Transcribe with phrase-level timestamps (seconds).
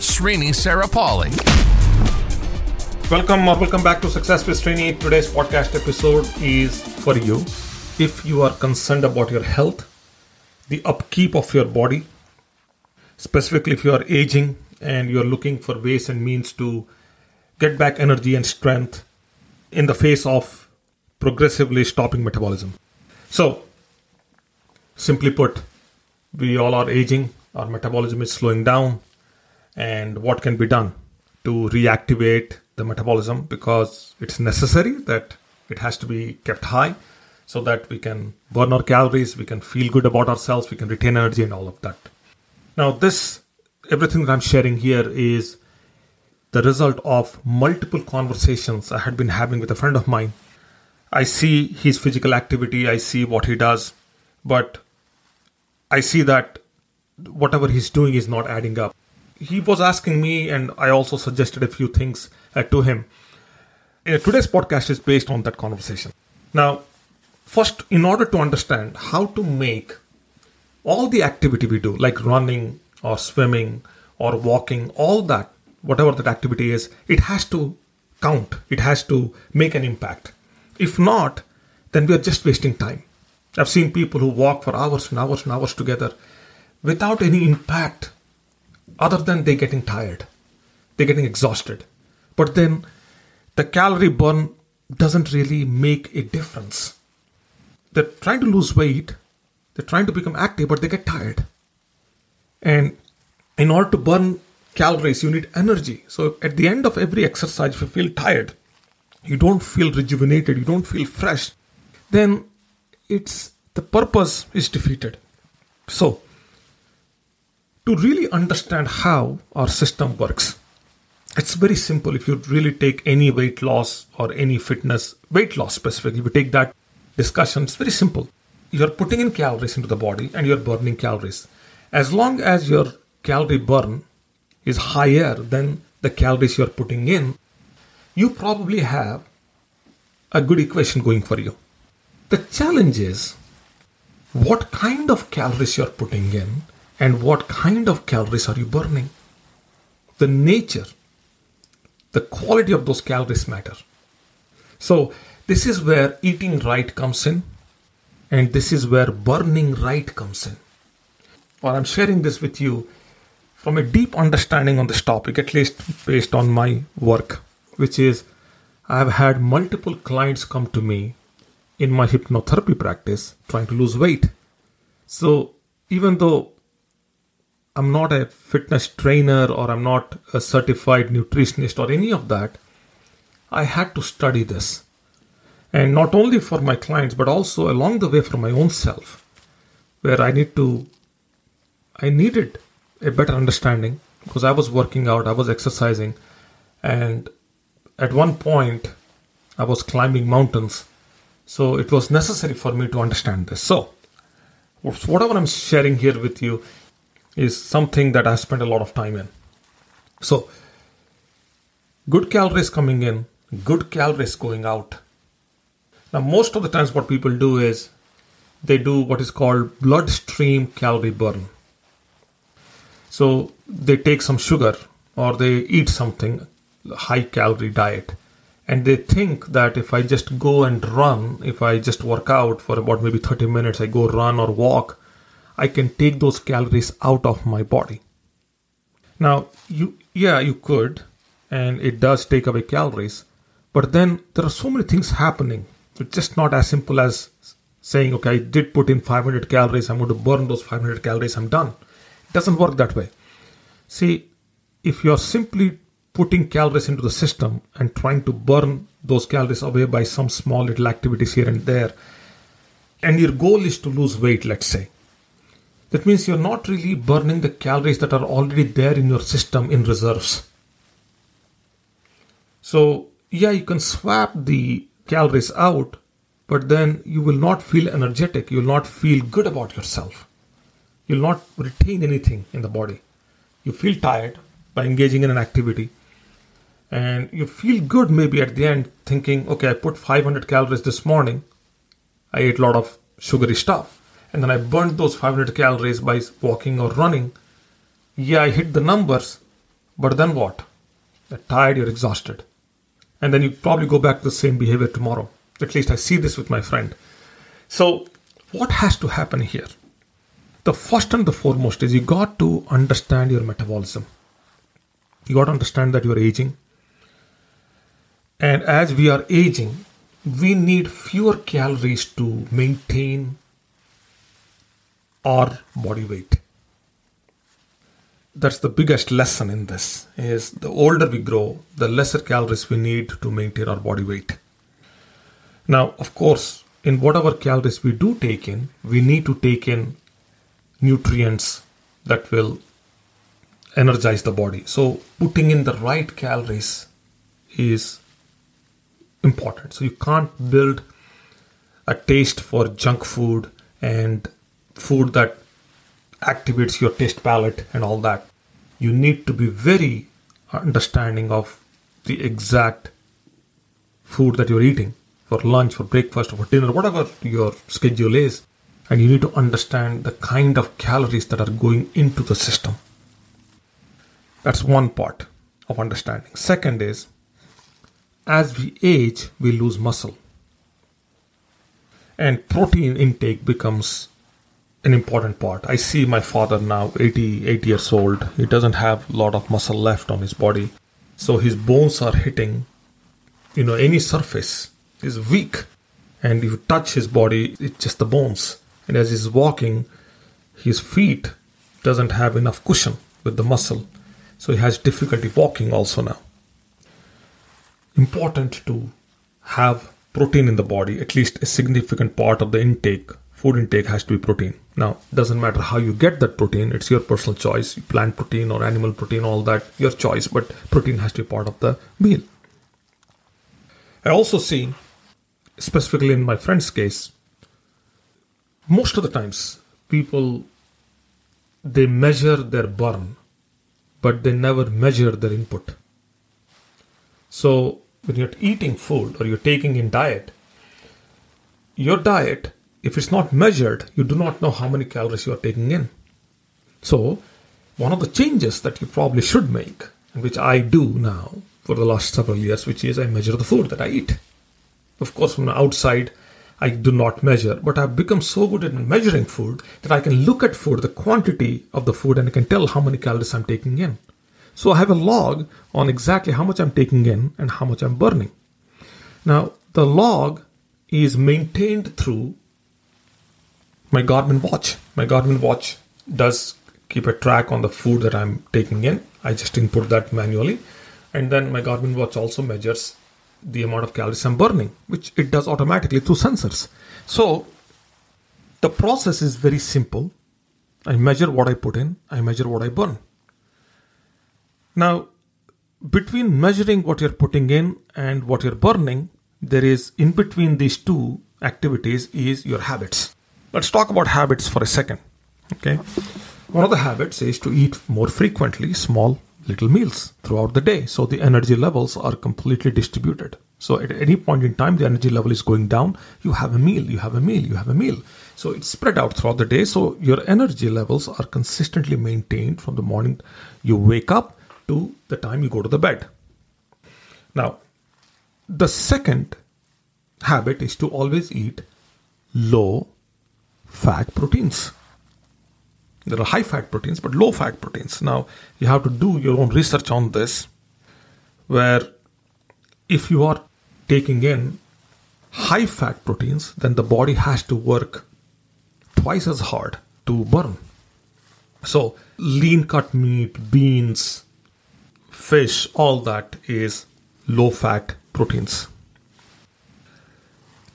[0.00, 1.30] Srini Saripalli.
[3.10, 4.98] Welcome welcome back to Success with Srini.
[4.98, 7.44] Today's podcast episode is for you.
[7.98, 9.84] If you are concerned about your health,
[10.70, 12.06] the upkeep of your body,
[13.18, 16.86] specifically if you are aging and you're looking for ways and means to
[17.58, 19.04] get back energy and strength
[19.70, 20.66] in the face of
[21.18, 22.72] progressively stopping metabolism.
[23.28, 23.64] So,
[24.96, 25.60] simply put,
[26.34, 29.00] we all are aging, our metabolism is slowing down,
[29.80, 30.92] and what can be done
[31.44, 35.36] to reactivate the metabolism because it's necessary that
[35.70, 36.94] it has to be kept high
[37.46, 40.88] so that we can burn our calories, we can feel good about ourselves, we can
[40.88, 41.96] retain energy, and all of that.
[42.76, 43.40] Now, this
[43.90, 45.56] everything that I'm sharing here is
[46.52, 50.32] the result of multiple conversations I had been having with a friend of mine.
[51.12, 53.92] I see his physical activity, I see what he does,
[54.44, 54.78] but
[55.90, 56.58] I see that
[57.44, 58.94] whatever he's doing is not adding up.
[59.40, 63.06] He was asking me, and I also suggested a few things uh, to him.
[64.06, 66.12] Uh, today's podcast is based on that conversation.
[66.52, 66.82] Now,
[67.46, 69.96] first, in order to understand how to make
[70.84, 73.82] all the activity we do, like running or swimming
[74.18, 77.76] or walking, all that whatever that activity is, it has to
[78.20, 80.32] count, it has to make an impact.
[80.78, 81.42] If not,
[81.92, 83.04] then we are just wasting time.
[83.56, 86.12] I've seen people who walk for hours and hours and hours together
[86.82, 88.10] without any impact
[88.98, 90.26] other than they getting tired,
[90.96, 91.84] they're getting exhausted.
[92.36, 92.86] But then
[93.56, 94.54] the calorie burn
[94.94, 96.98] doesn't really make a difference.
[97.92, 99.14] They're trying to lose weight,
[99.74, 101.44] they're trying to become active, but they get tired.
[102.62, 102.96] And
[103.56, 104.40] in order to burn
[104.74, 106.04] calories, you need energy.
[106.08, 108.54] So at the end of every exercise, if you feel tired,
[109.24, 111.52] you don't feel rejuvenated, you don't feel fresh,
[112.10, 112.44] then
[113.08, 115.18] it's the purpose is defeated.
[115.88, 116.20] So
[117.90, 120.56] to really understand how our system works,
[121.36, 122.14] it's very simple.
[122.14, 126.52] If you really take any weight loss or any fitness, weight loss specifically, we take
[126.52, 126.72] that
[127.16, 128.28] discussion, it's very simple.
[128.70, 131.48] You're putting in calories into the body and you're burning calories.
[131.90, 132.92] As long as your
[133.24, 134.04] calorie burn
[134.64, 137.36] is higher than the calories you're putting in,
[138.14, 139.24] you probably have
[140.30, 141.56] a good equation going for you.
[142.28, 143.34] The challenge is
[144.32, 146.62] what kind of calories you're putting in
[147.00, 149.08] and what kind of calories are you burning.
[150.18, 150.84] The nature,
[152.12, 153.74] the quality of those calories matter.
[154.78, 155.12] So,
[155.46, 157.42] this is where eating right comes in,
[158.30, 160.56] and this is where burning right comes in.
[161.60, 162.88] While I'm sharing this with you,
[163.54, 167.42] from a deep understanding on this topic, at least based on my work,
[167.76, 168.24] which is
[168.88, 171.14] I've had multiple clients come to me
[171.78, 174.30] in my hypnotherapy practice trying to lose weight.
[175.06, 175.54] So
[175.90, 176.52] even though
[177.80, 182.58] I'm not a fitness trainer or I'm not a certified nutritionist or any of that,
[183.50, 184.84] I had to study this.
[185.72, 189.24] And not only for my clients, but also along the way for my own self,
[190.02, 190.88] where I need to,
[191.96, 192.58] I needed
[193.00, 196.12] a better understanding because I was working out, I was exercising,
[196.82, 197.30] and
[197.98, 198.92] at one point
[199.56, 200.84] I was climbing mountains.
[201.46, 203.62] So it was necessary for me to understand this.
[203.62, 203.94] So,
[204.82, 206.62] whatever I'm sharing here with you
[207.46, 209.28] is something that I spent a lot of time in.
[210.20, 210.50] So,
[212.08, 213.24] good calories coming in,
[213.64, 214.96] good calories going out.
[216.12, 217.88] Now, most of the times, what people do is
[218.62, 221.48] they do what is called bloodstream calorie burn.
[223.08, 224.76] So they take some sugar
[225.16, 226.46] or they eat something,
[227.08, 228.12] high calorie diet,
[228.68, 232.60] and they think that if I just go and run, if I just work out
[232.60, 234.99] for about maybe 30 minutes, I go run or walk,
[235.56, 238.00] I can take those calories out of my body.
[239.18, 241.02] Now, you yeah, you could,
[241.50, 243.24] and it does take away calories,
[243.72, 245.66] but then there are so many things happening.
[245.98, 247.30] It's just not as simple as
[247.80, 251.36] saying, okay, I did put in 500 calories, I'm going to burn those 500 calories,
[251.36, 253.08] I'm done It doesn't work that way.
[253.88, 254.28] See,
[254.82, 255.78] if you're simply
[256.12, 260.64] putting calories into the system and trying to burn those calories away by some small
[260.64, 261.92] little activities here and there,
[263.02, 264.88] and your goal is to lose weight, let's say,
[265.90, 269.70] that means you're not really burning the calories that are already there in your system
[269.70, 270.46] in reserves.
[272.62, 275.96] So, yeah, you can swap the calories out,
[276.46, 278.50] but then you will not feel energetic.
[278.50, 280.28] You will not feel good about yourself.
[281.06, 283.00] You'll not retain anything in the body.
[283.64, 284.38] You feel tired
[284.74, 285.90] by engaging in an activity,
[286.90, 291.04] and you feel good maybe at the end thinking, okay, I put 500 calories this
[291.04, 291.42] morning.
[292.32, 293.99] I ate a lot of sugary stuff,
[294.32, 297.32] and then I burned those 500 calories by walking or running.
[298.16, 299.38] Yeah, I hit the numbers,
[299.98, 300.62] but then what?
[301.28, 302.44] You're tired, you're exhausted.
[303.20, 305.28] And then you probably go back to the same behavior tomorrow.
[305.60, 306.94] At least I see this with my friend.
[307.68, 308.06] So,
[308.52, 309.68] what has to happen here?
[310.64, 314.06] The first and the foremost is you got to understand your metabolism.
[315.26, 316.56] You got to understand that you're aging.
[318.38, 319.84] And as we are aging,
[320.40, 323.38] we need fewer calories to maintain
[325.24, 326.40] our body weight
[328.34, 332.76] that's the biggest lesson in this is the older we grow the lesser calories we
[332.76, 334.38] need to maintain our body weight
[335.68, 339.96] now of course in whatever calories we do take in we need to take in
[340.80, 341.62] nutrients
[342.04, 342.58] that will
[343.76, 344.62] energize the body.
[344.66, 346.86] So putting in the right calories
[347.56, 348.00] is
[349.22, 349.74] important.
[349.74, 350.82] So you can't build
[351.86, 353.50] a taste for junk food
[353.82, 354.28] and
[354.74, 355.38] food that
[356.22, 358.26] activates your taste palate and all that.
[358.78, 360.06] You need to be very
[360.52, 361.60] understanding of
[362.04, 362.90] the exact
[364.04, 364.94] food that you're eating
[365.26, 368.42] for lunch, for breakfast, or for dinner, whatever your schedule is.
[368.88, 372.74] And you need to understand the kind of calories that are going into the system.
[374.42, 375.26] That's one part
[375.68, 376.34] of understanding.
[376.34, 377.06] Second is,
[378.26, 380.16] as we age, we lose muscle.
[382.18, 384.08] And protein intake becomes
[384.84, 385.64] an important part.
[385.68, 388.26] I see my father now, 88 years old.
[388.36, 390.70] He doesn't have a lot of muscle left on his body.
[391.16, 392.64] So his bones are hitting,
[393.54, 394.70] you know, any surface
[395.02, 395.64] is weak.
[396.22, 398.56] And if you touch his body, it's just the bones.
[398.88, 399.84] And as he's walking,
[400.56, 401.30] his feet
[401.82, 403.86] doesn't have enough cushion with the muscle.
[404.38, 406.18] So he has difficulty walking also now.
[407.96, 408.90] Important to
[409.42, 413.10] have protein in the body, at least a significant part of the intake
[413.40, 414.54] food intake has to be protein.
[414.76, 417.74] Now, doesn't matter how you get that protein, it's your personal choice.
[417.92, 421.48] Plant protein or animal protein, all that, your choice, but protein has to be part
[421.48, 422.20] of the meal.
[424.04, 424.74] I also see,
[425.58, 427.12] specifically in my friend's case,
[428.68, 429.58] most of the times
[429.88, 430.44] people
[431.64, 433.16] they measure their burn,
[434.02, 435.74] but they never measure their input.
[437.30, 440.30] So when you're eating food or you're taking in diet,
[441.74, 445.36] your diet if it's not measured, you do not know how many calories you are
[445.36, 445.88] taking in.
[446.82, 447.22] So,
[447.76, 449.84] one of the changes that you probably should make,
[450.14, 453.70] which I do now for the last several years, which is I measure the food
[453.70, 454.18] that I eat.
[454.98, 456.10] Of course, from the outside,
[456.60, 460.24] I do not measure, but I've become so good at measuring food that I can
[460.24, 463.32] look at food, the quantity of the food, and I can tell how many calories
[463.32, 463.98] I'm taking in.
[464.54, 467.82] So I have a log on exactly how much I'm taking in and how much
[467.82, 468.30] I'm burning.
[469.24, 470.42] Now, the log
[470.90, 472.34] is maintained through
[473.90, 474.76] my Garmin watch.
[474.96, 475.76] My Garmin watch
[476.14, 476.54] does
[476.88, 479.04] keep a track on the food that I'm taking in.
[479.22, 480.58] I just input that manually.
[481.12, 482.96] And then my Garmin watch also measures
[483.42, 486.68] the amount of calories I'm burning, which it does automatically through sensors.
[487.06, 487.46] So
[488.60, 490.10] the process is very simple.
[490.86, 492.98] I measure what I put in, I measure what I burn.
[494.76, 495.08] Now,
[495.88, 499.08] between measuring what you're putting in and what you're burning,
[499.42, 503.14] there is in between these two activities is your habits.
[503.52, 505.00] Let's talk about habits for a second.
[505.54, 505.74] Okay.
[506.52, 510.86] One of the habits is to eat more frequently small little meals throughout the day
[510.86, 513.36] so the energy levels are completely distributed.
[513.58, 516.60] So at any point in time the energy level is going down, you have a
[516.60, 517.96] meal, you have a meal, you have a meal.
[518.36, 522.76] So it's spread out throughout the day so your energy levels are consistently maintained from
[522.76, 523.20] the morning
[523.64, 524.38] you wake up
[524.68, 526.06] to the time you go to the bed.
[527.34, 527.58] Now,
[528.48, 529.36] the second
[530.22, 531.62] habit is to always eat
[532.32, 532.86] low
[533.70, 534.72] fat proteins.
[536.06, 538.02] There are high fat proteins, but low fat proteins.
[538.02, 538.26] Now,
[538.58, 540.48] you have to do your own research on this,
[541.46, 541.82] where
[542.88, 543.42] if you are
[543.88, 544.58] taking in
[545.30, 548.06] high fat proteins, then the body has to work
[548.96, 550.56] twice as hard to burn.
[551.64, 554.24] So, lean cut meat, beans,
[555.10, 556.86] fish, all that is
[557.28, 558.66] low fat proteins.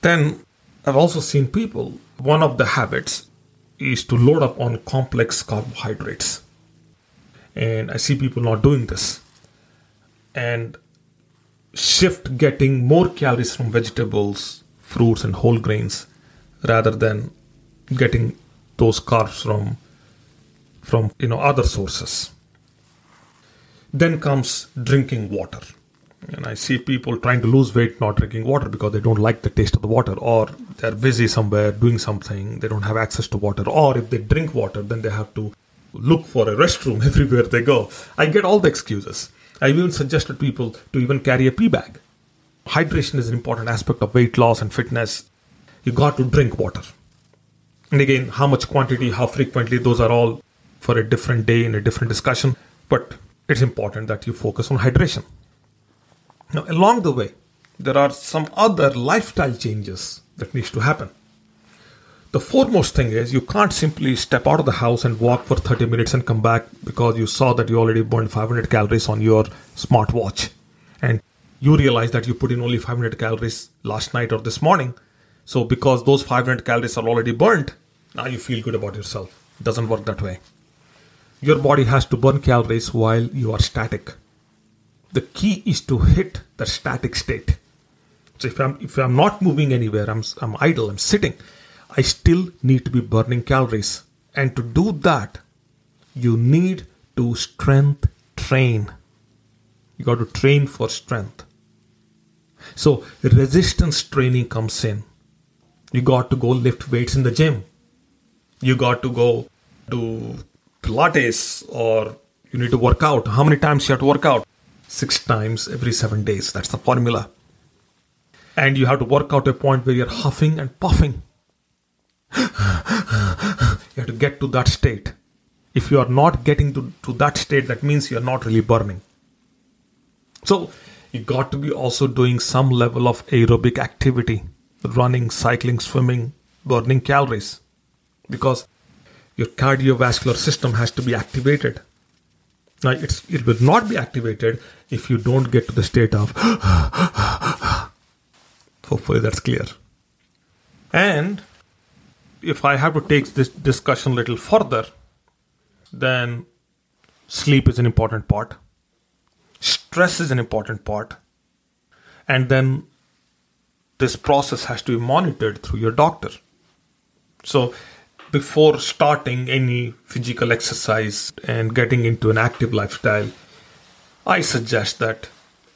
[0.00, 0.45] Then
[0.86, 3.26] I've also seen people one of the habits
[3.78, 6.42] is to load up on complex carbohydrates.
[7.54, 9.20] And I see people not doing this.
[10.34, 10.76] And
[11.74, 16.06] shift getting more calories from vegetables, fruits, and whole grains
[16.62, 17.30] rather than
[17.96, 18.38] getting
[18.76, 19.76] those carbs from
[20.82, 22.30] from you know other sources.
[23.92, 25.60] Then comes drinking water.
[26.28, 29.42] And I see people trying to lose weight not drinking water because they don't like
[29.42, 30.48] the taste of the water, or
[30.78, 34.54] they're busy somewhere doing something, they don't have access to water, or if they drink
[34.54, 35.52] water, then they have to
[35.92, 37.90] look for a restroom everywhere they go.
[38.18, 39.30] I get all the excuses.
[39.60, 42.00] I even suggested people to even carry a pee bag.
[42.66, 45.30] Hydration is an important aspect of weight loss and fitness.
[45.84, 46.82] You got to drink water.
[47.90, 50.42] And again, how much quantity, how frequently, those are all
[50.80, 52.56] for a different day in a different discussion.
[52.88, 53.14] But
[53.48, 55.24] it's important that you focus on hydration.
[56.52, 57.32] Now, along the way,
[57.78, 61.10] there are some other lifestyle changes that needs to happen.
[62.32, 65.56] The foremost thing is you can't simply step out of the house and walk for
[65.56, 69.20] 30 minutes and come back because you saw that you already burned 500 calories on
[69.20, 70.50] your smartwatch.
[71.00, 71.22] And
[71.60, 74.94] you realize that you put in only 500 calories last night or this morning.
[75.44, 77.74] So, because those 500 calories are already burnt,
[78.14, 79.42] now you feel good about yourself.
[79.60, 80.40] It doesn't work that way.
[81.40, 84.12] Your body has to burn calories while you are static
[85.16, 87.55] the key is to hit the static state.
[88.38, 91.34] So if I'm if I'm not moving anywhere, I'm I'm idle, I'm sitting,
[91.96, 94.02] I still need to be burning calories.
[94.34, 95.38] And to do that,
[96.14, 98.92] you need to strength train.
[99.96, 101.44] You got to train for strength.
[102.74, 105.04] So resistance training comes in.
[105.92, 107.64] You got to go lift weights in the gym.
[108.60, 109.46] You got to go
[109.88, 110.36] do
[110.82, 112.16] Pilates or
[112.50, 113.28] you need to work out.
[113.28, 114.46] How many times you have to work out?
[114.88, 116.52] six times every seven days.
[116.52, 117.28] That's the formula.
[118.56, 121.22] And you have to work out a point where you're huffing and puffing.
[122.36, 125.12] you have to get to that state.
[125.74, 129.02] If you are not getting to, to that state, that means you're not really burning.
[130.44, 130.70] So
[131.12, 134.42] you got to be also doing some level of aerobic activity
[134.84, 136.32] running, cycling, swimming,
[136.64, 137.60] burning calories.
[138.30, 138.66] Because
[139.36, 141.80] your cardiovascular system has to be activated.
[142.82, 144.60] Now, it will not be activated
[144.90, 146.32] if you don't get to the state of.
[148.86, 149.66] Hopefully, that's clear.
[150.92, 151.42] And
[152.42, 154.86] if I have to take this discussion a little further,
[155.92, 156.46] then
[157.26, 158.54] sleep is an important part,
[159.60, 161.14] stress is an important part,
[162.28, 162.84] and then
[163.98, 166.30] this process has to be monitored through your doctor.
[167.44, 167.74] So,
[168.30, 173.30] before starting any physical exercise and getting into an active lifestyle,
[174.26, 175.28] I suggest that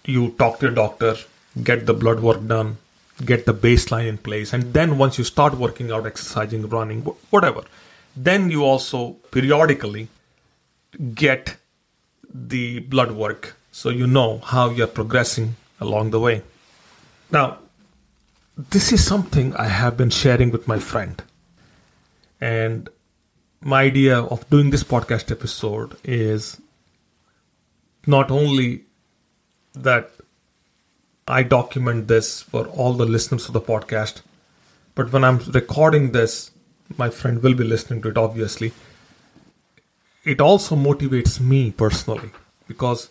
[0.04, 1.16] you talk to your doctor,
[1.62, 2.78] get the blood work done,
[3.24, 7.62] get the baseline in place, and then once you start working out, exercising, running, whatever,
[8.16, 10.08] then you also periodically
[11.14, 11.56] get
[12.32, 16.42] the blood work so you know how you're progressing along the way.
[17.30, 17.58] Now,
[18.56, 21.22] this is something I have been sharing with my friend.
[22.40, 22.88] And
[23.60, 26.60] my idea of doing this podcast episode is
[28.06, 28.84] not only
[29.74, 30.10] that
[31.30, 34.22] I document this for all the listeners of the podcast,
[34.94, 36.50] but when I'm recording this,
[36.98, 38.72] my friend will be listening to it, obviously.
[40.24, 42.30] It also motivates me personally
[42.66, 43.08] because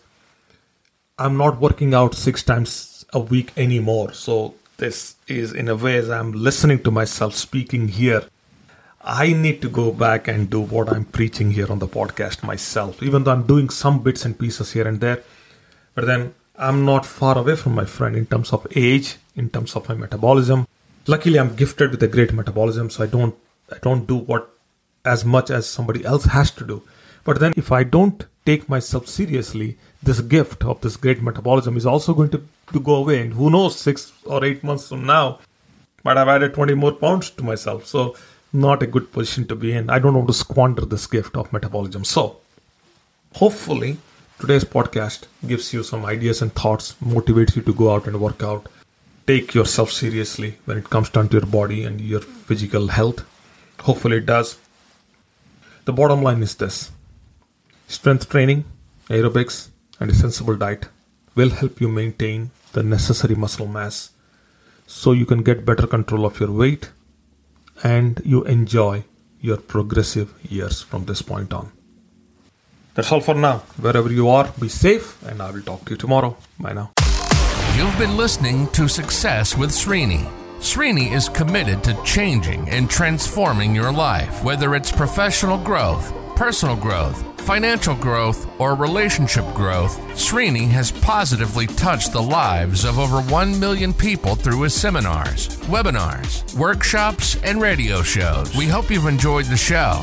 [1.18, 4.12] I'm not working out six times a week anymore.
[4.12, 8.24] So, this is in a way as I'm listening to myself speaking here
[9.02, 13.02] I need to go back and do what I'm preaching here on the podcast myself,
[13.02, 15.22] even though I'm doing some bits and pieces here and there.
[15.94, 19.74] But then I'm not far away from my friend in terms of age, in terms
[19.74, 20.66] of my metabolism.
[21.06, 23.34] Luckily, I'm gifted with a great metabolism, so I don't
[23.72, 24.50] I don't do what
[25.04, 26.82] as much as somebody else has to do.
[27.24, 31.86] But then if I don't take myself seriously, this gift of this great metabolism is
[31.86, 33.20] also going to, to go away.
[33.22, 35.38] And who knows, six or eight months from now,
[36.04, 37.86] might have added 20 more pounds to myself.
[37.86, 38.16] So
[38.52, 39.88] not a good position to be in.
[39.88, 42.04] I don't want to squander this gift of metabolism.
[42.04, 42.38] So,
[43.34, 43.98] hopefully,
[44.40, 48.42] today's podcast gives you some ideas and thoughts, motivates you to go out and work
[48.42, 48.66] out.
[49.26, 53.22] Take yourself seriously when it comes down to your body and your physical health.
[53.80, 54.58] Hopefully, it does.
[55.84, 56.90] The bottom line is this
[57.86, 58.64] strength training,
[59.08, 59.68] aerobics,
[60.00, 60.88] and a sensible diet
[61.34, 64.10] will help you maintain the necessary muscle mass
[64.86, 66.90] so you can get better control of your weight
[67.82, 69.04] and you enjoy
[69.40, 71.72] your progressive years from this point on.
[72.94, 73.58] That's all for now.
[73.80, 76.36] Wherever you are, be safe, and I will talk to you tomorrow.
[76.58, 76.90] Bye now.
[77.76, 80.28] You've been listening to Success with Srini.
[80.58, 87.22] Srini is committed to changing and transforming your life, whether it's professional growth personal growth,
[87.42, 93.92] financial growth, or relationship growth, Srini has positively touched the lives of over 1 million
[93.92, 98.56] people through his seminars, webinars, workshops, and radio shows.
[98.56, 100.02] We hope you've enjoyed the show.